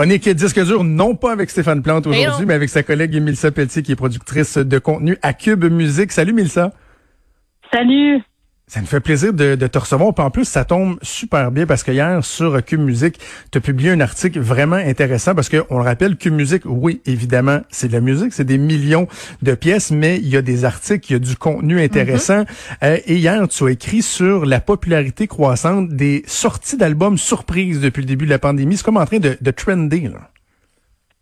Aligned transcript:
Chronique 0.00 0.30
disque 0.30 0.64
dur, 0.64 0.82
non 0.82 1.14
pas 1.14 1.30
avec 1.30 1.50
Stéphane 1.50 1.82
Plante 1.82 2.06
aujourd'hui, 2.06 2.46
mais 2.46 2.54
avec 2.54 2.70
sa 2.70 2.82
collègue 2.82 3.20
Mélissa 3.20 3.50
Pelletier, 3.50 3.82
qui 3.82 3.92
est 3.92 3.96
productrice 3.96 4.56
de 4.56 4.78
contenu 4.78 5.18
à 5.20 5.34
Cube 5.34 5.66
Musique. 5.66 6.10
Salut 6.10 6.32
Mélissa. 6.32 6.72
Salut. 7.70 8.22
Ça 8.70 8.80
nous 8.80 8.86
fait 8.86 9.00
plaisir 9.00 9.32
de, 9.32 9.56
te 9.56 9.78
recevoir. 9.78 10.12
en 10.16 10.30
plus, 10.30 10.44
ça 10.44 10.64
tombe 10.64 10.96
super 11.02 11.50
bien 11.50 11.66
parce 11.66 11.82
que 11.82 11.90
hier, 11.90 12.24
sur 12.24 12.64
Cube 12.64 12.78
Musique, 12.78 13.18
tu 13.50 13.58
as 13.58 13.60
publié 13.60 13.90
un 13.90 13.98
article 13.98 14.38
vraiment 14.38 14.76
intéressant 14.76 15.34
parce 15.34 15.48
qu'on 15.48 15.76
le 15.76 15.82
rappelle, 15.82 16.16
Cube 16.16 16.34
Musique, 16.34 16.62
oui, 16.66 17.00
évidemment, 17.04 17.62
c'est 17.68 17.88
de 17.88 17.92
la 17.92 18.00
musique, 18.00 18.32
c'est 18.32 18.44
des 18.44 18.58
millions 18.58 19.08
de 19.42 19.56
pièces, 19.56 19.90
mais 19.90 20.18
il 20.18 20.28
y 20.28 20.36
a 20.36 20.42
des 20.42 20.64
articles, 20.64 21.04
il 21.10 21.12
y 21.14 21.16
a 21.16 21.18
du 21.18 21.34
contenu 21.34 21.82
intéressant. 21.82 22.42
Mm-hmm. 22.42 22.84
Euh, 22.84 22.98
et 23.06 23.16
hier, 23.16 23.48
tu 23.48 23.64
as 23.64 23.70
écrit 23.70 24.02
sur 24.02 24.46
la 24.46 24.60
popularité 24.60 25.26
croissante 25.26 25.88
des 25.88 26.22
sorties 26.28 26.76
d'albums 26.76 27.18
surprises 27.18 27.80
depuis 27.80 28.02
le 28.02 28.06
début 28.06 28.26
de 28.26 28.30
la 28.30 28.38
pandémie. 28.38 28.76
C'est 28.76 28.84
comme 28.84 28.98
en 28.98 29.04
train 29.04 29.18
de, 29.18 29.36
de 29.40 29.50
trender. 29.50 30.02
Là. 30.02 30.30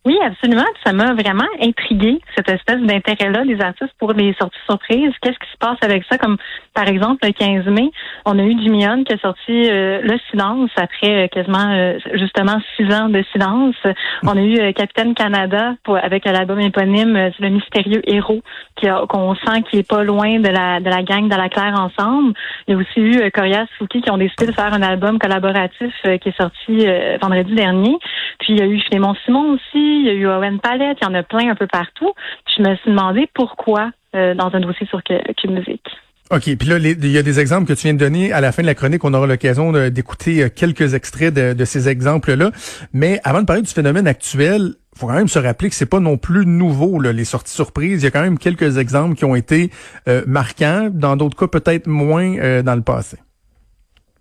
Oui, 0.07 0.17
absolument. 0.25 0.65
Ça 0.87 0.93
m'a 0.93 1.13
vraiment 1.13 1.49
intrigué, 1.61 2.21
cette 2.37 2.49
espèce 2.49 2.81
d'intérêt-là 2.81 3.45
des 3.45 3.61
artistes 3.61 3.93
pour 3.99 4.13
les 4.13 4.33
sorties 4.41 4.59
surprises. 4.67 5.13
Qu'est-ce 5.21 5.39
qui 5.39 5.51
se 5.53 5.59
passe 5.59 5.77
avec 5.83 6.05
ça? 6.09 6.17
Comme 6.17 6.37
par 6.73 6.87
exemple, 6.87 7.27
le 7.27 7.33
15 7.33 7.67
mai, 7.67 7.91
on 8.25 8.39
a 8.39 8.43
eu 8.43 8.55
Hunt 8.85 9.03
qui 9.03 9.13
a 9.13 9.19
sorti 9.19 9.69
euh, 9.69 10.01
Le 10.03 10.17
Silence 10.31 10.71
après 10.77 11.25
euh, 11.25 11.27
quasiment 11.27 11.73
euh, 11.73 11.99
justement 12.15 12.57
six 12.77 12.85
ans 12.95 13.09
de 13.09 13.25
silence. 13.33 13.75
On 14.23 14.37
a 14.37 14.41
eu 14.41 14.73
Capitaine 14.73 15.15
Canada 15.15 15.75
pour, 15.83 15.99
avec 15.99 16.25
l'album 16.25 16.61
éponyme 16.61 17.33
Le 17.41 17.49
mystérieux 17.49 18.03
héros 18.07 18.41
qu'on 19.09 19.35
sent 19.35 19.63
qui 19.69 19.79
est 19.79 19.89
pas 19.89 20.05
loin 20.05 20.39
de 20.39 20.49
la 20.49 20.79
de 20.79 20.89
la 20.89 21.03
gang 21.03 21.29
de 21.29 21.35
la 21.35 21.49
Claire 21.49 21.75
ensemble. 21.75 22.33
Il 22.69 22.75
y 22.75 22.75
a 22.77 22.79
aussi 22.79 23.01
eu 23.01 23.31
Corias 23.33 23.67
Fouki 23.77 24.01
qui 24.01 24.11
ont 24.11 24.19
décidé 24.19 24.47
de 24.47 24.53
faire 24.53 24.73
un 24.73 24.83
album 24.83 25.19
collaboratif 25.19 25.93
qui 26.03 26.29
est 26.29 26.37
sorti 26.37 26.87
vendredi 27.21 27.55
dernier. 27.55 27.99
Puis 28.39 28.53
il 28.53 28.59
y 28.59 28.63
a 28.63 28.67
eu 28.67 28.79
Clément 28.89 29.17
Simon 29.25 29.55
aussi 29.55 29.98
il 29.99 30.07
y 30.07 30.11
a 30.11 30.15
eu 30.15 30.27
Owen 30.27 30.61
Palette, 30.61 30.99
il 31.01 31.05
y 31.05 31.09
en 31.09 31.15
a 31.15 31.23
plein 31.23 31.51
un 31.51 31.55
peu 31.55 31.67
partout. 31.67 32.13
Je 32.57 32.63
me 32.63 32.77
suis 32.77 32.91
demandé 32.91 33.29
pourquoi 33.35 33.91
euh, 34.15 34.35
dans 34.35 34.51
un 34.55 34.61
dossier 34.61 34.87
sur 34.87 35.03
Cube 35.03 35.51
Musique. 35.51 35.87
OK. 36.31 36.57
Puis 36.57 36.69
là, 36.69 36.79
il 36.79 37.11
y 37.11 37.19
a 37.19 37.23
des 37.23 37.41
exemples 37.41 37.67
que 37.67 37.73
tu 37.73 37.83
viens 37.85 37.95
de 37.95 37.99
donner. 37.99 38.33
À 38.33 38.41
la 38.41 38.53
fin 38.53 38.63
de 38.63 38.67
la 38.67 38.75
chronique, 38.75 39.05
on 39.05 39.15
aura 39.15 39.27
l'occasion 39.27 39.73
d'écouter 39.91 40.43
euh, 40.43 40.49
quelques 40.49 40.95
extraits 40.95 41.33
de, 41.33 41.65
ces 41.65 41.89
exemples-là. 41.89 42.51
Mais 42.93 43.21
avant 43.25 43.41
de 43.41 43.47
parler 43.47 43.63
du 43.63 43.71
phénomène 43.71 44.07
actuel, 44.07 44.75
faut 44.97 45.07
quand 45.07 45.15
même 45.15 45.29
se 45.29 45.39
rappeler 45.39 45.69
que 45.69 45.75
c'est 45.75 45.87
pas 45.87 46.01
non 46.01 46.17
plus 46.17 46.45
nouveau 46.47 47.01
les 47.01 47.25
sorties 47.25 47.55
surprises. 47.55 48.03
Il 48.03 48.05
y 48.05 48.09
a 48.09 48.11
quand 48.11 48.23
même 48.23 48.39
quelques 48.39 48.79
exemples 48.79 49.15
qui 49.15 49.25
ont 49.25 49.35
été 49.35 49.71
euh, 50.09 50.23
marquants. 50.27 50.89
Dans 50.93 51.17
d'autres 51.17 51.37
cas, 51.37 51.47
peut-être 51.47 51.87
moins 51.87 52.63
dans 52.63 52.75
le 52.75 52.83
passé. 52.83 53.19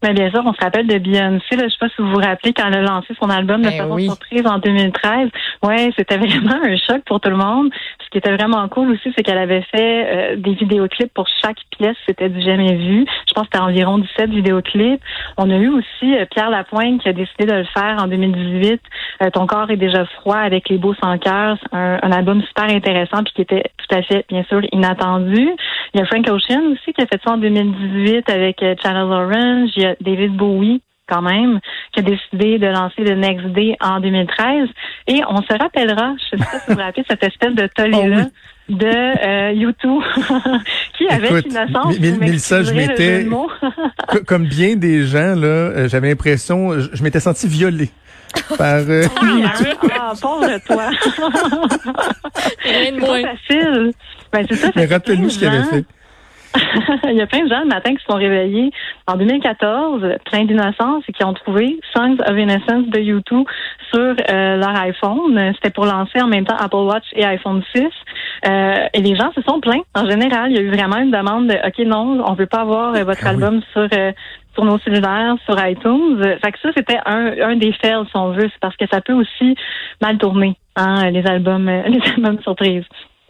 Ben, 0.02 0.14
bien 0.14 0.30
sûr, 0.30 0.44
on 0.45 0.53
se 0.53 0.62
rappelle 0.62 0.86
de 0.86 1.00
Beyoncé. 1.00 1.56
Là, 1.56 1.64
je 1.64 1.70
sais 1.70 1.78
pas 1.80 1.90
si 1.90 2.02
vous 2.02 2.12
vous 2.12 2.20
rappelez 2.20 2.53
quand 2.53 2.67
elle 2.67 2.76
a 2.76 2.81
lancé 2.81 3.16
son 3.20 3.30
album 3.30 3.62
de 3.62 3.70
ben 3.70 3.78
façon 3.78 3.98
surprise 3.98 4.45
en 4.45 4.59
2013. 4.59 5.30
Ouais, 5.64 5.92
c'était 5.98 6.17
vraiment 6.17 6.62
un 6.64 6.78
choc 6.78 7.02
pour 7.06 7.20
tout 7.20 7.30
le 7.30 7.38
monde. 7.38 7.72
Qui 8.17 8.27
était 8.27 8.35
vraiment 8.35 8.67
cool 8.67 8.89
aussi, 8.89 9.13
c'est 9.15 9.21
qu'elle 9.21 9.37
avait 9.37 9.61
fait 9.61 10.07
euh, 10.07 10.35
des 10.37 10.55
vidéoclips 10.55 11.13
pour 11.13 11.27
chaque 11.39 11.59
pièce. 11.77 11.95
C'était 12.07 12.29
du 12.29 12.41
jamais 12.41 12.73
vu. 12.73 13.05
Je 13.27 13.33
pense 13.35 13.43
que 13.43 13.49
c'était 13.53 13.63
environ 13.63 13.99
17 13.99 14.31
vidéoclips. 14.31 14.99
On 15.37 15.47
a 15.51 15.55
eu 15.55 15.67
aussi 15.67 16.17
euh, 16.17 16.25
Pierre 16.31 16.49
Lapointe 16.49 16.99
qui 17.03 17.09
a 17.09 17.13
décidé 17.13 17.45
de 17.45 17.53
le 17.53 17.65
faire 17.65 17.97
en 18.01 18.07
2018. 18.07 18.81
Euh, 19.21 19.29
Ton 19.29 19.45
corps 19.45 19.69
est 19.69 19.77
déjà 19.77 20.03
froid 20.05 20.38
avec 20.38 20.67
les 20.67 20.79
beaux 20.79 20.95
sans 20.95 21.19
cœur. 21.19 21.59
Un, 21.71 21.99
un, 22.01 22.11
album 22.11 22.41
super 22.41 22.63
intéressant 22.75 23.23
puis 23.23 23.33
qui 23.35 23.41
était 23.43 23.65
tout 23.77 23.95
à 23.95 24.01
fait, 24.01 24.25
bien 24.29 24.43
sûr, 24.45 24.61
inattendu. 24.71 25.51
Il 25.93 25.99
y 25.99 26.01
a 26.01 26.05
Frank 26.07 26.27
Ocean 26.27 26.71
aussi 26.71 26.93
qui 26.93 27.03
a 27.03 27.05
fait 27.05 27.21
ça 27.23 27.33
en 27.33 27.38
2018 27.38 28.31
avec 28.31 28.65
Channel 28.81 29.11
Orange. 29.11 29.75
David 30.01 30.35
Bowie 30.35 30.81
quand 31.08 31.22
même, 31.22 31.59
qui 31.94 32.00
a 32.00 32.03
décidé 32.03 32.59
de 32.59 32.68
lancer 32.68 33.03
le 33.03 33.16
Next 33.16 33.47
Day 33.47 33.75
en 33.79 34.00
2013. 34.00 34.69
Et 35.07 35.22
on 35.28 35.41
se 35.41 35.57
rappellera, 35.57 36.13
je 36.18 36.38
sais 36.38 36.44
pas 36.44 36.59
si 36.59 36.68
vous 36.68 36.73
vous 36.73 36.79
rappelez, 36.79 37.06
cette 37.09 37.23
espèce 37.23 37.56
de 37.56 37.68
tollé-là. 37.68 38.25
Oh 38.25 38.31
de 38.69 38.85
euh, 38.85 39.53
YouTube 39.53 40.01
qui 40.97 41.07
avait 41.07 41.29
une 41.29 41.51
innocence. 41.51 41.95
je 41.95 42.73
m'étais 42.73 43.25
comme 44.28 44.45
bien 44.45 44.75
des 44.75 45.06
gens 45.06 45.35
là, 45.35 45.47
euh, 45.47 45.88
j'avais 45.88 46.09
l'impression 46.09 46.78
je, 46.78 47.01
m'étais 47.01 47.22
senti 47.22 47.47
violé 47.47 47.89
par 48.57 48.81
euh, 48.89 49.03
ah, 49.16 49.53
ah, 50.00 50.13
pauvre 50.22 50.59
toi. 50.66 50.89
c'est 52.62 53.00
pas 53.00 53.22
facile. 53.22 53.94
Ben, 54.34 54.45
c'est 54.50 54.56
ça. 54.56 54.69
Mais 54.75 54.85
rappelle-nous 54.85 55.29
ce 55.29 55.39
qu'il 55.39 55.47
avait 55.47 55.63
fait. 55.63 55.85
il 57.09 57.16
y 57.16 57.22
a 57.22 57.28
plein 57.28 57.44
de 57.44 57.50
gens 57.50 57.62
le 57.62 57.68
matin 57.68 57.91
qui 57.95 58.03
se 58.03 58.09
sont 58.09 58.18
réveillés 58.18 58.72
en 59.07 59.16
2014, 59.16 60.01
plein 60.25 60.45
d'innocence, 60.45 61.03
et 61.07 61.13
qui 61.13 61.23
ont 61.23 61.34
trouvé 61.34 61.79
Songs 61.95 62.18
of 62.25 62.38
Innocence 62.38 62.88
de 62.88 63.00
YouTube 63.00 63.45
sur 63.94 64.16
euh, 64.29 64.57
leur 64.57 64.75
iPhone. 64.81 65.53
C'était 65.56 65.69
pour 65.69 65.85
lancer 65.85 66.22
en 66.22 66.28
même 66.28 66.45
temps 66.45 66.57
Apple 66.57 66.75
Watch 66.75 67.06
et 67.13 67.25
iPhone 67.25 67.63
6. 67.75 67.84
Euh, 68.47 68.88
et 68.94 69.01
les 69.01 69.16
gens 69.16 69.31
se 69.34 69.41
sont 69.41 69.59
plaints. 69.59 69.81
En 69.95 70.09
général, 70.09 70.51
il 70.51 70.57
y 70.57 70.59
a 70.59 70.62
eu 70.62 70.69
vraiment 70.69 70.97
une 70.97 71.12
demande 71.12 71.47
de 71.47 71.56
OK, 71.68 71.79
non, 71.85 72.23
on 72.25 72.34
veut 72.34 72.45
pas 72.45 72.62
avoir 72.62 72.95
euh, 72.95 73.03
votre 73.03 73.25
ah 73.25 73.29
album 73.29 73.62
sur 73.74 73.88
sur 74.53 74.66
nos 74.66 74.79
cellulaires, 74.79 75.35
sur 75.45 75.56
iTunes. 75.63 76.19
Fait 76.44 76.51
que 76.51 76.59
ça, 76.63 76.69
c'était 76.75 76.97
un, 77.06 77.31
un 77.41 77.56
des 77.57 77.72
fails, 77.74 78.06
si 78.09 78.18
on 78.18 78.31
veut. 78.31 78.50
C'est 78.51 78.59
parce 78.59 78.75
que 78.75 78.85
ça 78.91 79.01
peut 79.01 79.13
aussi 79.13 79.56
mal 80.01 80.18
tourner, 80.18 80.57
hein, 80.75 81.12
les 81.12 81.25
albums, 81.28 81.66
les 81.88 82.01
albums 82.16 82.41
surprises. 82.41 82.85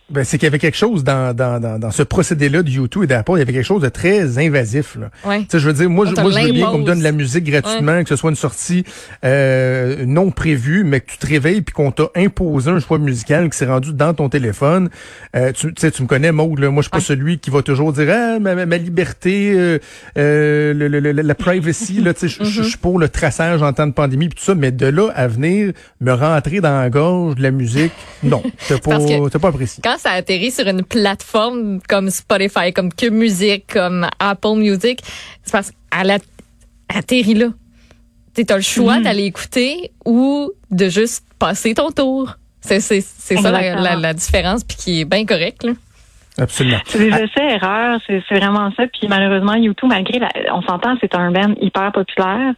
Ben, 0.09 0.23
c'est 0.23 0.38
qu'il 0.38 0.45
y 0.45 0.47
avait 0.47 0.59
quelque 0.59 0.78
chose 0.78 1.03
dans, 1.03 1.35
dans, 1.35 1.59
dans, 1.59 1.78
dans 1.78 1.91
ce 1.91 2.01
procédé-là 2.01 2.63
de 2.63 2.69
YouTube 2.69 3.03
et 3.03 3.07
d'Apple, 3.07 3.34
il 3.35 3.40
y 3.40 3.41
avait 3.41 3.51
quelque 3.51 3.66
chose 3.66 3.81
de 3.81 3.90
très 3.90 4.38
invasif. 4.38 4.95
Là. 4.95 5.09
Ouais. 5.25 5.45
je 5.51 5.57
veux 5.57 5.73
dire, 5.73 5.90
moi, 5.90 6.06
je, 6.06 6.22
moi, 6.22 6.31
je 6.31 6.47
veux 6.47 6.53
bien 6.53 6.68
qu'on 6.68 6.78
me 6.78 6.85
donne 6.85 7.00
de 7.00 7.03
la 7.03 7.12
musique 7.12 7.44
gratuitement, 7.44 8.01
que 8.03 8.07
ce 8.07 8.16
soit 8.16 8.29
une 8.29 8.38
sortie 8.38 8.85
euh, 9.25 10.06
non 10.06 10.31
prévue, 10.31 10.85
mais 10.85 11.01
que 11.01 11.12
tu 11.12 11.18
te 11.18 11.28
réveilles 11.28 11.62
puis 11.62 11.73
qu'on 11.73 11.91
t'a 11.91 12.07
imposé 12.16 12.72
un 12.72 12.79
choix 12.79 13.00
musical 13.00 13.50
qui 13.50 13.57
s'est 13.57 13.66
rendu 13.66 13.91
dans 13.91 14.13
ton 14.13 14.29
téléphone. 14.29 14.90
Euh, 15.35 15.51
tu 15.51 15.73
sais, 15.78 15.91
tu 15.91 16.03
me 16.03 16.07
connais, 16.07 16.31
Maud, 16.31 16.57
là, 16.57 16.69
moi, 16.72 16.81
je 16.81 16.85
suis 16.85 16.91
pas 16.91 17.01
celui 17.01 17.39
qui 17.39 17.50
va 17.50 17.62
toujours 17.62 17.91
dire 17.91 18.07
ah, 18.09 18.39
ma, 18.39 18.66
ma, 18.66 18.78
liberté, 18.78 19.51
euh, 19.57 19.78
euh 20.18 20.74
le, 20.74 20.88
le, 20.88 21.12
la 21.12 21.35
privacy, 21.35 22.01
là, 22.01 22.13
tu 22.13 22.29
sais, 22.29 22.44
je 22.45 22.63
suis 22.63 22.78
pour 22.78 22.97
le 22.97 23.09
traçage 23.09 23.62
en 23.62 23.74
temps 23.74 23.88
de 23.88 23.91
pandémie 23.91 24.29
puis 24.29 24.39
tout 24.39 24.45
ça, 24.45 24.56
mais 24.56 24.72
de 24.72 24.85
là 24.85 25.09
à 25.16 25.28
venir 25.28 25.74
me 26.00 26.13
rentrer 26.13 26.62
dans 26.62 26.79
la 26.79 26.89
gorge 26.89 27.35
de 27.35 27.44
la 27.44 27.51
musique, 27.51 27.91
non, 28.24 28.41
c'est 28.59 28.81
pas, 28.81 29.00
pas 29.00 29.47
apprécié 29.50 29.81
ça 29.97 30.11
atterrit 30.11 30.51
sur 30.51 30.67
une 30.67 30.83
plateforme 30.83 31.79
comme 31.87 32.09
Spotify, 32.09 32.73
comme 32.73 32.93
Cube 32.93 33.13
Music, 33.13 33.65
comme 33.71 34.07
Apple 34.19 34.55
Music, 34.55 35.01
c'est 35.43 35.51
parce 35.51 35.71
qu'elle 35.71 36.17
atterrit 36.89 37.33
là. 37.33 37.47
Tu 38.35 38.45
as 38.47 38.55
le 38.55 38.61
choix 38.61 38.97
mhm. 38.97 39.03
d'aller 39.03 39.23
écouter 39.23 39.91
ou 40.05 40.51
de 40.69 40.89
juste 40.89 41.25
passer 41.39 41.73
ton 41.73 41.89
tour. 41.89 42.35
C'est 42.61 42.79
ça 42.81 43.51
la, 43.51 44.13
différence, 44.13 44.63
puis 44.63 44.77
qui 44.77 45.01
est 45.01 45.05
bien 45.05 45.25
correct. 45.25 45.63
Là. 45.63 45.71
Absolument. 46.37 46.79
C'est 46.85 46.99
des 46.99 47.09
essais 47.09 47.55
erreurs, 47.55 47.99
c'est 48.05 48.21
vraiment 48.35 48.71
ça. 48.75 48.83
Puis 48.87 49.07
malheureusement, 49.07 49.55
YouTube, 49.55 49.89
malgré 49.89 50.19
on 50.51 50.61
s'entend, 50.61 50.95
c'est 51.01 51.15
un 51.15 51.31
band 51.31 51.55
hyper 51.61 51.91
populaire. 51.91 52.53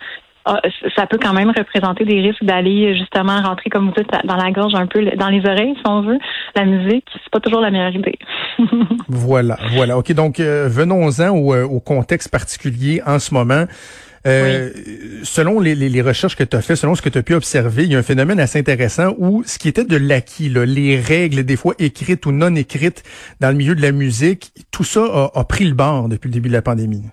Ah, 0.45 0.61
ça 0.95 1.05
peut 1.05 1.19
quand 1.21 1.33
même 1.33 1.51
représenter 1.55 2.05
des 2.05 2.21
risques 2.21 2.43
d'aller 2.43 2.97
justement 2.97 3.41
rentrer, 3.41 3.69
comme 3.69 3.87
vous 3.87 3.93
dites, 3.95 4.09
dans 4.23 4.37
la 4.37 4.51
gorge 4.51 4.73
un 4.73 4.87
peu, 4.87 5.03
dans 5.17 5.27
les 5.27 5.41
oreilles, 5.45 5.75
si 5.75 5.81
on 5.85 6.01
veut. 6.01 6.17
La 6.55 6.65
musique, 6.65 7.05
c'est 7.13 7.29
pas 7.31 7.39
toujours 7.39 7.61
la 7.61 7.71
meilleure 7.71 7.93
idée. 7.93 8.17
voilà, 9.09 9.57
voilà. 9.73 9.97
OK, 9.97 10.11
donc 10.13 10.39
euh, 10.39 10.67
venons-en 10.69 11.29
au, 11.29 11.53
euh, 11.53 11.65
au, 11.65 11.79
contexte 11.79 12.29
particulier 12.29 13.01
en 13.05 13.19
ce 13.19 13.33
moment. 13.33 13.65
Euh, 14.27 14.71
selon 15.23 15.61
les, 15.61 15.75
les, 15.75 16.01
recherches 16.01 16.35
que 16.35 16.43
tu 16.43 16.57
as 16.57 16.61
fait, 16.61 16.75
selon 16.75 16.93
ce 16.93 17.01
que 17.01 17.09
tu 17.09 17.17
as 17.17 17.23
pu 17.23 17.35
observer, 17.35 17.83
il 17.83 17.93
y 17.93 17.95
a 17.95 17.99
un 17.99 18.03
phénomène 18.03 18.39
assez 18.39 18.59
intéressant 18.59 19.13
où 19.17 19.43
ce 19.45 19.57
qui 19.57 19.69
était 19.69 19.85
de 19.85 19.95
l'acquis, 19.95 20.49
les 20.49 20.99
règles, 20.99 21.45
des 21.45 21.55
fois 21.55 21.73
écrites 21.79 22.25
ou 22.25 22.33
non 22.33 22.53
écrites 22.55 23.03
dans 23.39 23.49
le 23.49 23.55
milieu 23.55 23.75
de 23.75 23.81
la 23.81 23.93
musique, 23.93 24.51
tout 24.71 24.83
ça 24.83 25.01
a, 25.01 25.39
a 25.39 25.43
pris 25.45 25.65
le 25.65 25.73
bord 25.73 26.09
depuis 26.09 26.27
le 26.27 26.33
début 26.33 26.49
de 26.49 26.53
la 26.53 26.61
pandémie. 26.61 27.03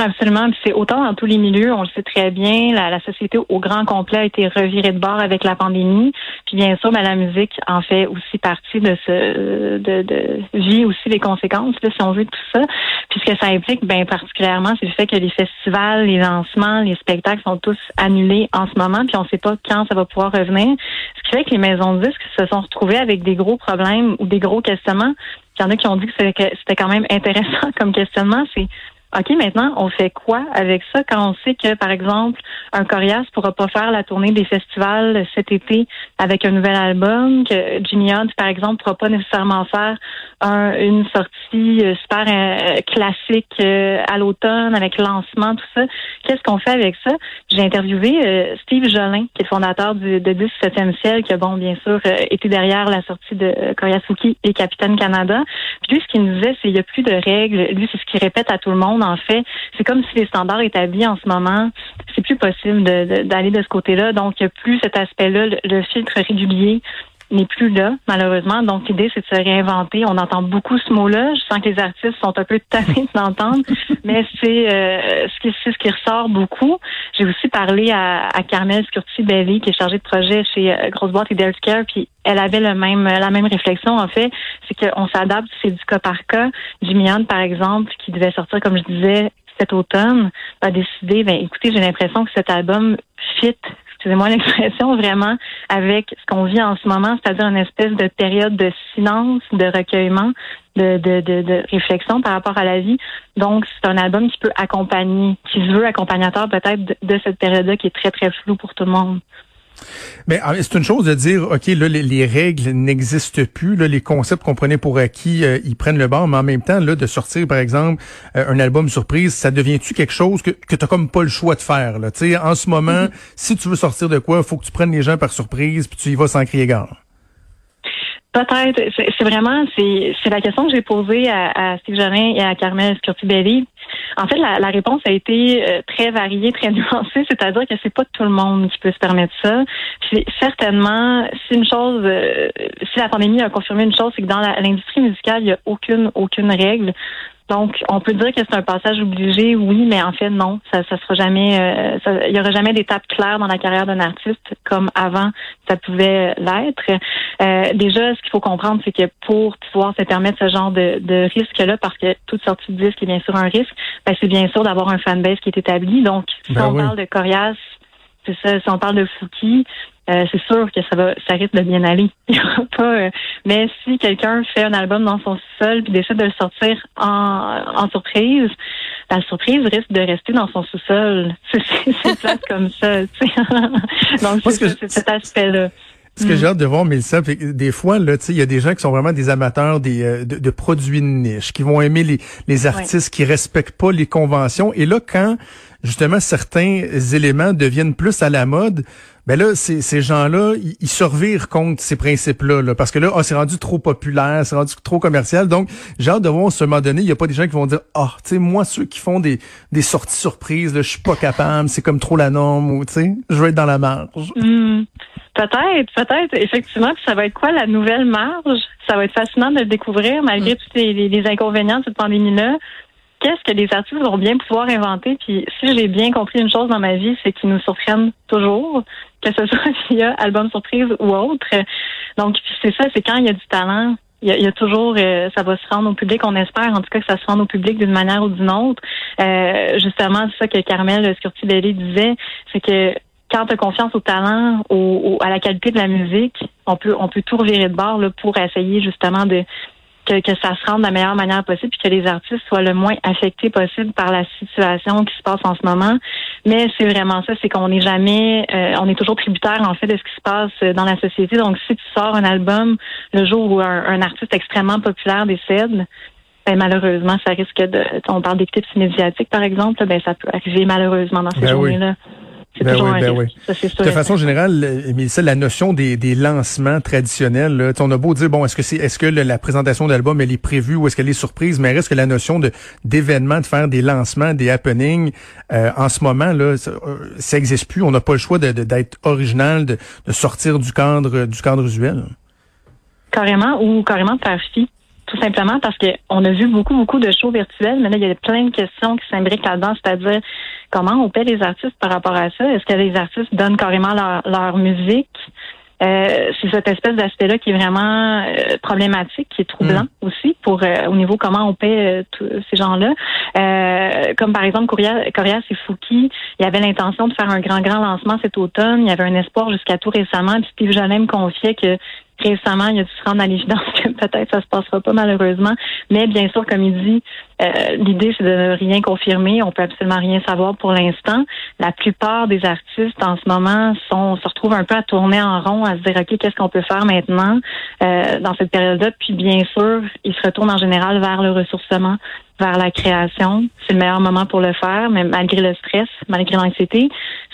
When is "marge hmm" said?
213.78-214.82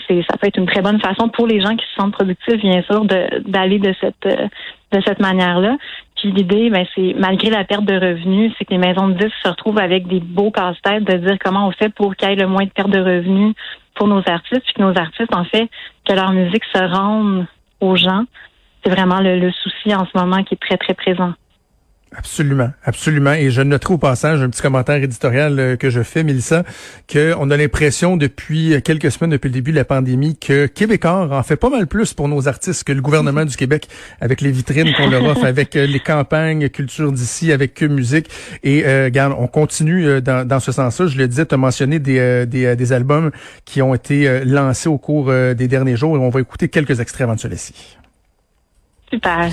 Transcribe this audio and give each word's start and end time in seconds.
ça 0.07 0.37
peut 0.37 0.47
être 0.47 0.57
une 0.57 0.67
très 0.67 0.81
bonne 0.81 0.99
façon 0.99 1.29
pour 1.29 1.47
les 1.47 1.61
gens 1.61 1.75
qui 1.75 1.85
se 1.85 2.01
sentent 2.01 2.13
productifs, 2.13 2.61
bien 2.61 2.81
sûr, 2.83 3.05
d'aller 3.45 3.79
de, 3.79 3.93
cette 3.99 4.25
euh, 4.25 4.47
de 4.91 5.01
cette 5.05 5.19
manière-là. 5.19 5.75
Puis 6.17 6.31
l'idée, 6.31 6.69
ben, 6.69 6.85
c'est 6.95 7.13
malgré 7.17 7.49
la 7.49 7.63
perte 7.63 7.85
de 7.85 7.93
revenus, 7.93 8.53
c'est 8.57 8.65
que 8.65 8.71
les 8.71 8.79
maisons 8.79 9.07
de 9.07 9.13
disques 9.13 9.37
se 9.43 9.49
retrouvent 9.49 9.79
avec 9.79 10.07
des 10.07 10.19
beaux 10.19 10.51
casse-têtes 10.51 11.03
de 11.03 11.17
dire 11.17 11.37
comment 11.39 11.67
on 11.67 11.71
fait 11.71 11.89
pour 11.89 12.15
qu'il 12.15 12.29
y 12.29 12.33
ait 12.33 12.35
le 12.35 12.47
moins 12.47 12.65
de 12.65 12.71
perte 12.71 12.89
de 12.89 12.99
revenus 12.99 13.53
pour 13.95 14.07
nos 14.07 14.21
artistes, 14.27 14.63
puis 14.63 14.73
que 14.73 14.81
nos 14.81 14.97
artistes, 14.97 15.33
en 15.33 15.43
fait, 15.45 15.69
que 16.05 16.13
leur 16.13 16.31
musique 16.31 16.63
se 16.73 16.83
rende 16.83 17.45
aux 17.79 17.95
gens. 17.95 18.25
C'est 18.83 18.91
vraiment 18.91 19.19
le 19.21 19.51
souci 19.51 19.93
en 19.93 20.05
ce 20.05 20.17
moment 20.17 20.43
qui 20.43 20.55
est 20.55 20.61
très, 20.61 20.77
très 20.77 20.93
présent. 20.93 21.33
Absolument, 22.15 22.71
absolument. 22.83 23.33
Et 23.33 23.51
je 23.51 23.61
noterai 23.61 23.93
au 23.93 23.97
passage 23.97 24.41
un 24.41 24.49
petit 24.49 24.61
commentaire 24.61 24.95
éditorial 24.95 25.59
euh, 25.59 25.75
que 25.75 25.89
je 25.89 26.01
fais, 26.03 26.23
Mélissa, 26.23 26.63
qu'on 27.11 27.51
a 27.51 27.57
l'impression 27.57 28.17
depuis 28.17 28.81
quelques 28.81 29.11
semaines, 29.11 29.31
depuis 29.31 29.49
le 29.49 29.53
début 29.53 29.71
de 29.71 29.75
la 29.75 29.85
pandémie, 29.85 30.37
que 30.37 30.67
Québécois 30.67 31.27
en 31.31 31.43
fait 31.43 31.57
pas 31.57 31.69
mal 31.69 31.85
plus 31.87 32.13
pour 32.13 32.27
nos 32.27 32.47
artistes 32.47 32.83
que 32.83 32.93
le 32.93 33.01
gouvernement 33.01 33.45
du 33.45 33.55
Québec, 33.55 33.87
avec 34.21 34.41
les 34.41 34.51
vitrines 34.51 34.93
qu'on 34.95 35.09
leur 35.09 35.23
offre, 35.25 35.45
avec 35.45 35.75
euh, 35.75 35.85
les 35.85 35.99
campagnes 35.99 36.69
culture 36.69 37.11
d'ici, 37.11 37.51
avec 37.51 37.73
que 37.73 37.85
musique. 37.85 38.29
Et 38.63 38.85
euh, 38.85 39.09
on 39.37 39.47
continue 39.47 40.07
euh, 40.07 40.21
dans, 40.21 40.47
dans 40.47 40.59
ce 40.59 40.71
sens-là. 40.71 41.07
Je 41.07 41.17
le 41.17 41.27
disais, 41.27 41.45
tu 41.45 41.55
as 41.55 41.57
mentionné 41.57 41.99
des, 41.99 42.45
des, 42.45 42.75
des, 42.75 42.93
albums 42.93 43.31
qui 43.65 43.81
ont 43.81 43.93
été 43.93 44.43
lancés 44.45 44.89
au 44.89 44.97
cours 44.97 45.31
des 45.31 45.67
derniers 45.67 45.97
jours 45.97 46.15
et 46.15 46.19
on 46.19 46.29
va 46.29 46.39
écouter 46.39 46.69
quelques 46.69 46.99
extraits 46.99 47.25
avant 47.25 47.35
de 47.35 47.39
se 47.39 47.47
laisser. 47.47 47.73
Super. 49.11 49.51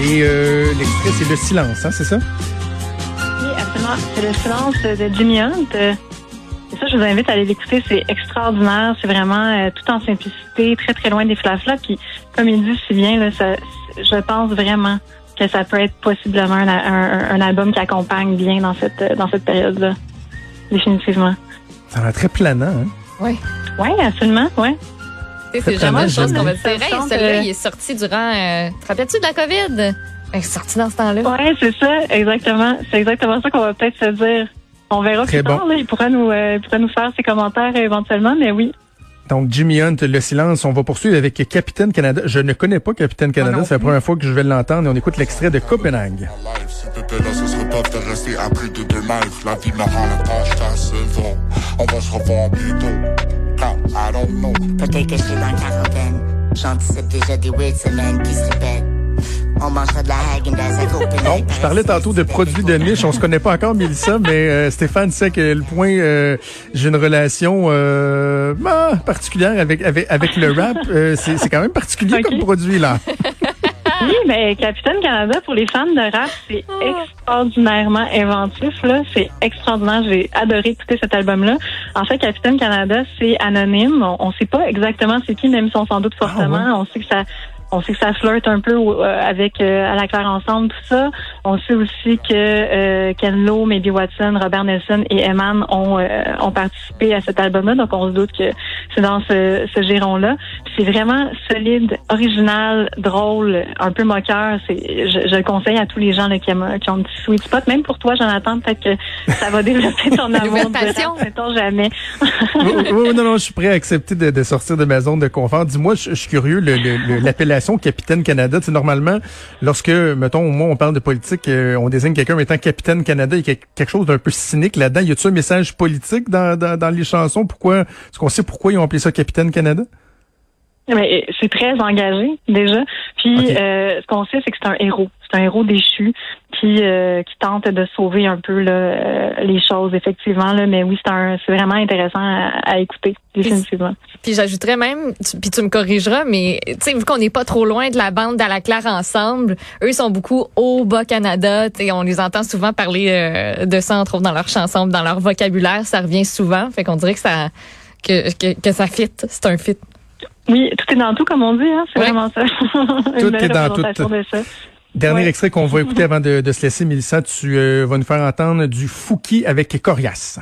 Et 0.00 0.22
euh, 0.22 0.72
l'extrait, 0.78 1.10
c'est 1.18 1.28
Le 1.28 1.36
Silence, 1.36 1.84
hein, 1.84 1.90
c'est 1.90 2.04
ça? 2.04 2.16
Oui, 2.16 3.48
absolument. 3.58 3.96
C'est 4.14 4.22
Le 4.22 4.32
Silence 4.32 4.82
de 4.82 5.14
Jimmy 5.14 5.40
Hunt. 5.40 5.66
Et 5.74 6.76
ça, 6.78 6.86
je 6.86 6.96
vous 6.96 7.02
invite 7.02 7.28
à 7.28 7.32
aller 7.32 7.44
l'écouter. 7.44 7.82
C'est 7.86 8.04
extraordinaire. 8.08 8.96
C'est 9.00 9.06
vraiment 9.06 9.52
euh, 9.52 9.70
tout 9.74 9.90
en 9.90 10.00
simplicité, 10.00 10.76
très, 10.76 10.94
très 10.94 11.10
loin 11.10 11.26
des 11.26 11.36
flashs-là. 11.36 11.76
Puis, 11.82 11.98
comme 12.34 12.48
il 12.48 12.64
dit 12.64 12.80
si 12.86 12.94
bien, 12.94 13.30
je 13.30 14.20
pense 14.20 14.50
vraiment 14.52 14.98
que 15.38 15.48
ça 15.48 15.64
peut 15.64 15.80
être 15.80 15.94
possiblement 15.94 16.54
un, 16.54 16.68
un, 16.68 17.40
album 17.40 17.72
qui 17.72 17.78
accompagne 17.78 18.36
bien 18.36 18.60
dans 18.60 18.74
cette, 18.74 19.16
dans 19.16 19.28
cette 19.28 19.44
période-là. 19.44 19.94
Définitivement. 20.70 21.34
Ça 21.88 22.04
a 22.04 22.12
très 22.12 22.28
planant, 22.28 22.66
hein? 22.66 22.86
Oui. 23.20 23.38
Oui, 23.78 23.88
absolument, 24.00 24.48
oui. 24.56 24.76
C'est 25.52 25.74
vraiment 25.76 26.00
une 26.00 26.10
chose 26.10 26.32
qu'on 26.32 26.42
va 26.42 26.54
dire. 26.54 26.66
Hey, 26.66 26.92
celui-là, 27.08 27.42
il 27.42 27.48
est 27.48 27.54
sorti 27.54 27.94
durant. 27.94 28.32
Euh, 28.34 28.68
te 28.82 28.88
rappelles-tu 28.88 29.18
de 29.18 29.22
la 29.22 29.32
COVID? 29.32 29.94
Il 30.34 30.38
est 30.38 30.42
sorti 30.42 30.78
dans 30.78 30.90
ce 30.90 30.96
temps-là. 30.96 31.22
Oui, 31.24 31.56
c'est 31.58 31.74
ça, 31.78 32.04
exactement. 32.10 32.76
C'est 32.90 32.98
exactement 32.98 33.40
ça 33.40 33.50
qu'on 33.50 33.60
va 33.60 33.74
peut-être 33.74 33.98
se 33.98 34.10
dire. 34.10 34.48
On 34.90 35.02
verra 35.02 35.24
plus 35.24 35.42
tard. 35.42 35.66
Là, 35.66 35.74
il, 35.74 35.86
pourra 35.86 36.08
nous, 36.10 36.30
euh, 36.30 36.56
il 36.56 36.60
pourra 36.60 36.78
nous 36.78 36.88
faire 36.88 37.10
ses 37.16 37.22
commentaires 37.22 37.74
éventuellement, 37.76 38.34
mais 38.38 38.50
oui. 38.50 38.72
Donc, 39.28 39.50
Jimmy 39.50 39.80
Hunt, 39.80 39.96
le 40.00 40.20
silence. 40.20 40.64
On 40.64 40.72
va 40.72 40.82
poursuivre 40.84 41.16
avec 41.16 41.34
Capitaine 41.48 41.92
Canada. 41.92 42.22
Je 42.24 42.40
ne 42.40 42.52
connais 42.52 42.80
pas 42.80 42.94
Capitaine 42.94 43.32
Canada. 43.32 43.62
C'est 43.64 43.74
la 43.74 43.78
première 43.78 44.02
fois 44.02 44.16
que 44.16 44.24
je 44.24 44.32
vais 44.32 44.42
l'entendre 44.42 44.88
et 44.88 44.90
on 44.90 44.96
écoute 44.96 45.16
l'extrait 45.16 45.50
de 45.50 45.58
Copenhague. 45.58 46.28
On 51.80 51.84
va 51.84 52.00
se 52.00 52.12
revoir 52.12 52.50
bientôt. 52.50 52.86
I 53.60 54.12
don't 54.12 54.28
know. 54.40 54.52
Peut-être 54.78 55.06
que 55.06 55.16
je 55.16 55.22
suis 55.22 55.34
dans 55.34 55.56
quarantaine. 55.56 56.20
J'anticipe 56.54 57.08
déjà 57.08 57.36
des 57.36 57.50
weird 57.50 57.76
semaines 57.76 58.22
qui 58.22 58.34
se 58.34 58.42
répètent. 58.42 58.97
On 59.60 59.70
mangera 59.70 60.02
de 60.02 60.08
la 60.08 60.14
Häagen-Dazs 60.36 60.86
Copenhague. 60.92 61.44
je 61.48 61.60
parlais 61.60 61.82
tantôt 61.82 62.12
de 62.12 62.22
produits 62.22 62.62
de 62.62 62.74
niche. 62.74 63.04
On 63.04 63.12
se 63.12 63.18
connaît 63.18 63.38
pas 63.38 63.54
encore, 63.54 63.74
Mélissa, 63.74 64.18
mais 64.18 64.48
euh, 64.48 64.70
Stéphane 64.70 65.10
sait 65.10 65.30
que 65.30 65.40
le 65.52 65.62
point, 65.62 65.90
euh, 65.90 66.36
j'ai 66.74 66.88
une 66.88 66.96
relation 66.96 67.66
euh, 67.68 68.54
ah, 68.64 68.92
particulière 69.04 69.58
avec, 69.58 69.82
avec, 69.82 70.06
avec 70.10 70.36
le 70.36 70.52
rap. 70.52 70.76
Euh, 70.88 71.16
c'est 71.16 71.48
quand 71.48 71.60
même 71.60 71.72
particulier 71.72 72.22
comme 72.22 72.38
produit, 72.38 72.78
là. 72.78 72.98
Oui, 74.00 74.14
mais 74.28 74.54
Capitaine 74.54 75.00
Canada, 75.02 75.40
pour 75.44 75.54
les 75.54 75.66
fans 75.66 75.84
de 75.86 76.00
rap, 76.00 76.30
c'est 76.48 76.64
ah. 76.68 77.02
extraordinairement 77.02 78.06
inventif. 78.14 78.80
Là, 78.84 79.02
C'est 79.12 79.28
extraordinaire. 79.40 80.04
J'ai 80.04 80.30
adoré 80.34 80.70
écouter 80.70 80.98
cet 81.02 81.14
album-là. 81.14 81.56
En 81.96 82.04
fait, 82.04 82.18
Capitaine 82.18 82.58
Canada, 82.58 83.02
c'est 83.18 83.36
anonyme. 83.40 84.06
On 84.20 84.28
ne 84.28 84.32
sait 84.34 84.46
pas 84.46 84.68
exactement 84.68 85.18
c'est 85.26 85.34
qui, 85.34 85.48
même 85.48 85.68
si 85.68 85.76
on 85.76 85.86
s'en 85.86 86.00
doute 86.00 86.14
ah 86.20 86.28
fortement. 86.28 86.80
On 86.80 86.86
sait 86.86 87.00
que 87.00 87.06
ça 87.06 87.24
on 87.70 87.82
sait 87.82 87.92
que 87.92 87.98
ça 87.98 88.12
flirte 88.14 88.48
un 88.48 88.60
peu 88.60 88.72
euh, 88.72 89.20
avec 89.20 89.60
euh, 89.60 89.90
à 89.90 89.94
la 89.94 90.06
claire 90.06 90.26
ensemble 90.26 90.68
tout 90.68 90.84
ça. 90.84 91.10
On 91.44 91.58
sait 91.58 91.74
aussi 91.74 92.18
que 92.18 92.32
euh, 92.32 93.12
Ken 93.14 93.44
Lo, 93.44 93.66
Maybe 93.66 93.88
Watson, 93.88 94.38
Robert 94.40 94.64
Nelson 94.64 95.04
et 95.10 95.24
Eman 95.24 95.64
ont 95.68 95.98
euh, 95.98 96.08
ont 96.40 96.50
participé 96.50 97.14
à 97.14 97.20
cet 97.20 97.38
album-là, 97.40 97.74
donc 97.74 97.92
on 97.92 98.08
se 98.08 98.12
doute 98.12 98.32
que 98.32 98.50
c'est 98.94 99.02
dans 99.02 99.20
ce, 99.22 99.66
ce 99.74 99.82
giron-là. 99.82 100.36
C'est 100.76 100.84
vraiment 100.84 101.30
solide, 101.50 101.96
original, 102.10 102.88
drôle, 102.96 103.64
un 103.78 103.92
peu 103.92 104.04
moqueur. 104.04 104.58
C'est 104.66 104.76
je, 104.78 105.28
je, 105.28 105.36
le 105.36 105.42
conseille 105.42 105.78
à 105.78 105.86
tous 105.86 105.98
les 105.98 106.12
gens 106.12 106.28
là, 106.28 106.38
qui, 106.38 106.50
aiment, 106.50 106.78
qui 106.80 106.90
ont 106.90 106.94
un 106.94 107.02
petit 107.02 107.22
sweet 107.22 107.42
spot, 107.42 107.66
même 107.66 107.82
pour 107.82 107.98
toi, 107.98 108.14
Jonathan, 108.14 108.60
peut-être 108.60 108.82
que 108.82 109.32
ça 109.32 109.50
va 109.50 109.62
développer 109.68 110.10
ton 110.10 110.32
amour 110.32 110.70
de 110.70 111.00
rap, 111.00 111.54
jamais. 111.54 111.90
oui, 112.92 113.14
non, 113.14 113.24
non, 113.24 113.32
je 113.34 113.44
suis 113.44 113.54
prêt 113.54 113.68
à 113.68 113.72
accepter 113.72 114.14
de, 114.14 114.30
de 114.30 114.42
sortir 114.42 114.76
de 114.76 114.84
ma 114.84 115.00
zone 115.00 115.20
de 115.20 115.28
confort. 115.28 115.64
Dis-moi, 115.66 115.94
je, 115.94 116.10
je, 116.10 116.14
suis 116.14 116.28
curieux, 116.28 116.60
l'appellation 116.60 117.57
Capitaine 117.78 118.22
Canada. 118.22 118.58
Normalement, 118.68 119.18
lorsque, 119.62 119.88
mettons, 119.88 120.46
au 120.46 120.50
moins 120.50 120.68
on 120.68 120.76
parle 120.76 120.94
de 120.94 121.00
politique, 121.00 121.48
euh, 121.48 121.76
on 121.76 121.88
désigne 121.88 122.14
quelqu'un 122.14 122.38
étant 122.38 122.58
Capitaine 122.58 123.04
Canada, 123.04 123.36
il 123.36 123.46
y 123.46 123.50
a 123.50 123.54
quelque 123.54 123.90
chose 123.90 124.06
d'un 124.06 124.18
peu 124.18 124.30
cynique 124.30 124.76
là-dedans. 124.76 125.00
Y 125.00 125.12
a-t-il 125.12 125.28
un 125.28 125.34
message 125.34 125.76
politique 125.76 126.28
dans, 126.28 126.58
dans, 126.58 126.94
les 126.94 127.04
chansons? 127.04 127.46
Pourquoi, 127.46 127.80
est-ce 127.80 128.18
qu'on 128.18 128.28
sait 128.28 128.42
pourquoi 128.42 128.72
ils 128.72 128.78
ont 128.78 128.82
appelé 128.82 128.98
ça 128.98 129.12
Capitaine 129.12 129.50
Canada? 129.50 129.82
Mais 130.88 131.26
c'est 131.40 131.50
très 131.50 131.72
engagé 131.72 132.38
déjà. 132.48 132.82
Puis 133.18 133.56
euh, 133.56 134.00
ce 134.00 134.06
qu'on 134.06 134.24
sait, 134.26 134.38
c'est 134.44 134.50
que 134.50 134.56
c'est 134.62 134.68
un 134.68 134.76
héros. 134.80 135.08
C'est 135.30 135.38
un 135.38 135.44
héros 135.44 135.64
déchu 135.64 136.14
qui 136.58 136.82
euh, 136.82 137.22
qui 137.22 137.34
tente 137.38 137.68
de 137.68 137.86
sauver 137.94 138.26
un 138.26 138.38
peu 138.38 138.60
là, 138.60 139.40
les 139.42 139.60
choses 139.60 139.94
effectivement. 139.94 140.52
Là, 140.52 140.66
mais 140.66 140.82
oui, 140.82 140.98
c'est 141.04 141.12
un 141.12 141.36
c'est 141.44 141.52
vraiment 141.54 141.74
intéressant 141.74 142.20
à, 142.20 142.78
écouter 142.78 143.14
définitivement. 143.34 143.94
Puis, 144.22 144.34
j'ajouterais 144.34 144.76
même, 144.76 145.12
puis 145.40 145.50
tu 145.50 145.62
me 145.62 145.68
corrigeras, 145.68 146.24
mais 146.24 146.60
tu 146.66 146.74
sais 146.80 146.94
vu 146.94 147.04
qu'on 147.04 147.18
n'est 147.18 147.30
pas 147.30 147.44
trop 147.44 147.64
loin 147.64 147.90
de 147.90 147.96
la 147.96 148.10
bande 148.10 148.36
d'À 148.36 148.60
Claire 148.60 148.86
ensemble, 148.86 149.56
eux 149.82 149.92
sont 149.92 150.10
beaucoup 150.10 150.46
au 150.56 150.84
bas 150.84 151.04
Canada. 151.04 151.70
Tu 151.70 151.90
on 151.92 152.02
les 152.02 152.20
entend 152.20 152.42
souvent 152.42 152.72
parler 152.72 153.54
de 153.64 153.80
ça, 153.80 154.00
on 154.00 154.04
trouve 154.04 154.22
dans 154.22 154.32
leurs 154.32 154.48
chansons, 154.48 154.86
dans 154.86 155.02
leur 155.02 155.20
vocabulaire, 155.20 155.84
ça 155.84 156.00
revient 156.00 156.24
souvent. 156.24 156.70
Fait 156.70 156.84
qu'on 156.84 156.96
dirait 156.96 157.14
que 157.14 157.20
ça 157.20 157.48
que, 158.02 158.32
que, 158.36 158.60
que 158.60 158.72
ça 158.72 158.86
fit. 158.86 159.10
C'est 159.16 159.46
un 159.46 159.56
fit. 159.56 159.76
Oui, 160.48 160.70
tout 160.76 160.92
est 160.92 160.96
dans 160.96 161.14
tout, 161.14 161.24
comme 161.24 161.42
on 161.42 161.54
dit. 161.54 161.64
Hein? 161.64 161.84
C'est 161.92 162.00
vraiment 162.00 162.30
ça. 162.30 162.42
tout 163.20 163.34
est 163.34 163.48
dans 163.48 163.70
tout. 163.70 163.82
Dernier 164.98 165.28
extrait 165.28 165.50
qu'on 165.50 165.66
va 165.66 165.80
écouter 165.80 166.02
avant 166.02 166.18
de, 166.18 166.40
de 166.40 166.52
se 166.52 166.62
laisser, 166.62 166.84
Mélissa, 166.84 167.22
tu 167.22 167.56
euh, 167.56 167.86
vas 167.88 167.98
nous 167.98 168.04
faire 168.04 168.20
entendre 168.20 168.66
du 168.66 168.88
Fouki 168.88 169.46
avec 169.46 169.80
Corias. 169.80 170.40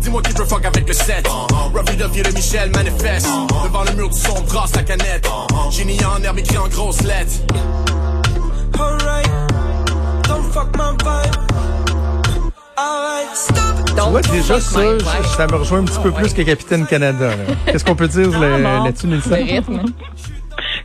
Dis-moi 0.00 0.20
qui 0.20 0.32
veut 0.34 0.44
fuck 0.44 0.62
avec 0.64 0.86
le 0.86 0.92
7 0.92 1.26
Ravi 1.74 1.96
de 1.96 2.04
vieux 2.04 2.22
de 2.22 2.32
Michel 2.32 2.70
manifeste. 2.74 3.26
Devant 3.64 3.84
le 3.84 3.92
mur 3.92 4.10
du 4.10 4.18
son, 4.18 4.42
brasse 4.42 4.76
la 4.76 4.82
canette. 4.82 5.26
Génie 5.70 5.98
en 6.04 6.22
herbe 6.22 6.38
écrit 6.38 6.58
en 6.58 6.68
grosses 6.68 7.02
lettres. 7.02 7.32
Alright 8.78 9.30
Don't 10.28 10.44
fuck 10.52 10.68
my 10.76 10.92
vibe. 10.98 12.52
Alright 12.76 13.34
Stop. 13.34 13.56
Tu 13.86 14.10
vois, 14.10 14.20
déjà, 14.20 14.60
ça, 14.60 14.80
ça 15.34 15.46
me 15.46 15.56
rejoint 15.56 15.78
un 15.78 15.84
petit 15.84 16.00
peu 16.00 16.12
plus 16.12 16.34
que 16.34 16.42
Capitaine 16.42 16.86
Canada. 16.86 17.30
Qu'est-ce 17.64 17.84
qu'on 17.86 17.96
peut 17.96 18.08
dire 18.08 18.38
là-dessus, 18.38 19.06
Mélissa? 19.06 19.36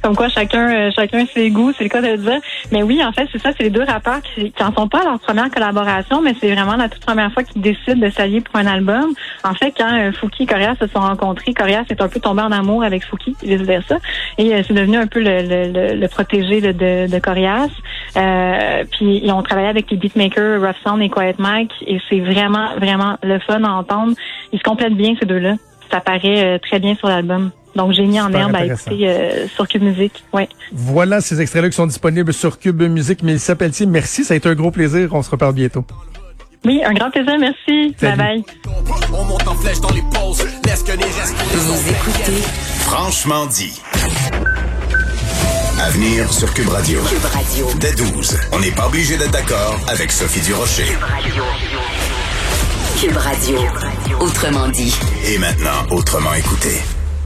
Comme 0.04 0.16
quoi 0.16 0.28
chacun 0.28 0.70
euh, 0.70 0.92
chacun 0.94 1.26
ses 1.34 1.50
goûts, 1.50 1.72
c'est 1.78 1.86
le 1.86 1.90
cas 1.90 2.02
de 2.02 2.08
le 2.08 2.18
dire. 2.18 2.40
Mais 2.72 2.84
oui, 2.84 3.04
en 3.04 3.12
fait, 3.14 3.28
c'est 3.32 3.42
ça, 3.42 3.52
c'est 3.58 3.64
les 3.64 3.70
deux 3.70 3.84
rappeurs 3.84 4.22
qui, 4.22 4.52
qui 4.52 4.64
en 4.64 4.74
sont 4.74 4.88
pas 4.90 5.00
à 5.00 5.04
leur 5.06 5.20
première 5.20 5.50
collaboration, 5.50 6.22
mais 6.22 6.36
c'est 6.40 6.54
vraiment 6.54 6.76
la 6.76 6.90
toute 6.90 7.04
première 7.06 7.32
fois 7.32 7.44
qu'ils 7.44 7.62
décident 7.62 8.06
de 8.06 8.10
s'allier 8.10 8.42
pour 8.42 8.58
un 8.58 8.68
album. 8.68 9.14
En 9.44 9.54
fait, 9.54 9.74
quand 9.78 9.92
euh, 9.94 10.12
Fouki 10.12 10.44
et 10.44 10.46
Corias 10.46 10.76
se 10.80 10.88
sont 10.88 11.00
rencontrés, 11.00 11.54
Corias 11.54 11.86
est 11.90 12.02
un 12.02 12.10
peu 12.10 12.20
tombé 12.20 12.42
en 12.42 12.52
amour 12.52 12.84
avec 12.84 13.06
Fouki, 13.06 13.36
vice 13.42 13.62
versa, 13.62 13.98
et 14.38 14.54
euh, 14.54 14.62
c'est 14.68 14.74
devenu 14.74 14.98
un 14.98 15.08
peu 15.08 15.22
le, 15.22 15.42
le, 15.42 15.96
le, 15.96 16.08
protégé 16.10 16.60
de, 16.60 16.74
de, 16.74 17.10
de 17.10 17.20
Corias. 17.20 17.70
Euh, 18.18 18.84
puis 18.92 19.22
ils 19.24 19.32
ont 19.32 19.42
travaillé 19.42 19.70
avec 19.70 19.90
les 19.90 19.98
beatmakers 19.98 20.62
Rough 20.62 20.76
Sound 20.84 21.02
et 21.02 21.10
Quiet 21.10 21.36
Mike, 21.40 21.72
et 21.88 22.00
c'est 22.10 22.20
vraiment 22.20 22.76
vraiment 22.76 23.18
le 23.24 23.40
fun 23.40 23.64
à 23.64 23.72
entendre. 23.72 24.14
Ils 24.52 24.60
se 24.60 24.64
complètent 24.64 24.96
bien 24.96 25.16
ces 25.20 25.26
deux-là. 25.26 25.54
Ça 25.90 26.02
paraît 26.02 26.60
très 26.60 26.80
bien 26.80 26.96
sur 26.96 27.08
l'album. 27.08 27.52
Donc, 27.76 27.94
Génie 27.94 28.22
en 28.22 28.32
herbe 28.32 28.56
à 28.56 28.66
écouter 28.66 29.08
euh, 29.08 29.48
sur 29.48 29.68
Cube 29.68 29.84
Musique. 29.84 30.24
Ouais. 30.32 30.48
Voilà 30.72 31.22
ces 31.22 31.42
extraits-là 31.42 31.70
qui 31.70 31.76
sont 31.76 31.88
disponibles 31.88 32.34
sur 32.34 32.60
Cube 32.60 32.82
Musique. 32.84 33.24
Mélissa 33.24 33.56
Pelletier, 33.56 33.86
merci. 33.86 34.24
Ça 34.24 34.34
a 34.34 34.38
été 34.38 34.48
un 34.50 34.56
gros 34.56 34.72
plaisir. 34.72 35.10
On 35.14 35.24
se 35.24 35.32
reparle 35.32 35.54
bientôt. 35.54 35.86
Oui, 36.66 36.82
un 36.86 36.94
grand 36.94 37.12
plaisir. 37.12 37.34
Merci. 37.40 37.96
Bye 38.02 38.18
bye. 38.18 38.44
On 39.14 39.24
monte 39.26 39.48
en 39.48 39.56
flèche 39.56 39.82
dans 39.82 39.90
les 39.90 40.02
Laisse 40.66 40.84
que 40.84 40.92
les 40.92 41.58
Vous 41.58 41.90
écoutez 41.90 42.42
Franchement 42.86 43.46
dit. 43.48 43.82
Avenir 45.82 46.32
sur 46.32 46.54
Cube 46.54 46.70
Radio. 46.70 47.00
Cube 47.02 47.26
Radio. 47.26 47.68
Dès 47.80 47.94
12. 47.94 48.38
On 48.54 48.60
n'est 48.60 48.72
pas 48.72 48.88
obligé 48.88 49.18
d'être 49.18 49.32
d'accord 49.32 49.78
avec 49.90 50.12
Sophie 50.12 50.40
Durocher. 50.42 50.86
Cube 50.86 51.02
Radio. 51.02 51.44
Cube 53.02 53.18
Radio. 53.18 53.60
Autrement 54.22 54.70
dit. 54.70 54.96
Et 55.28 55.38
maintenant, 55.38 55.86
autrement 55.92 56.34
écouté. 56.34 56.82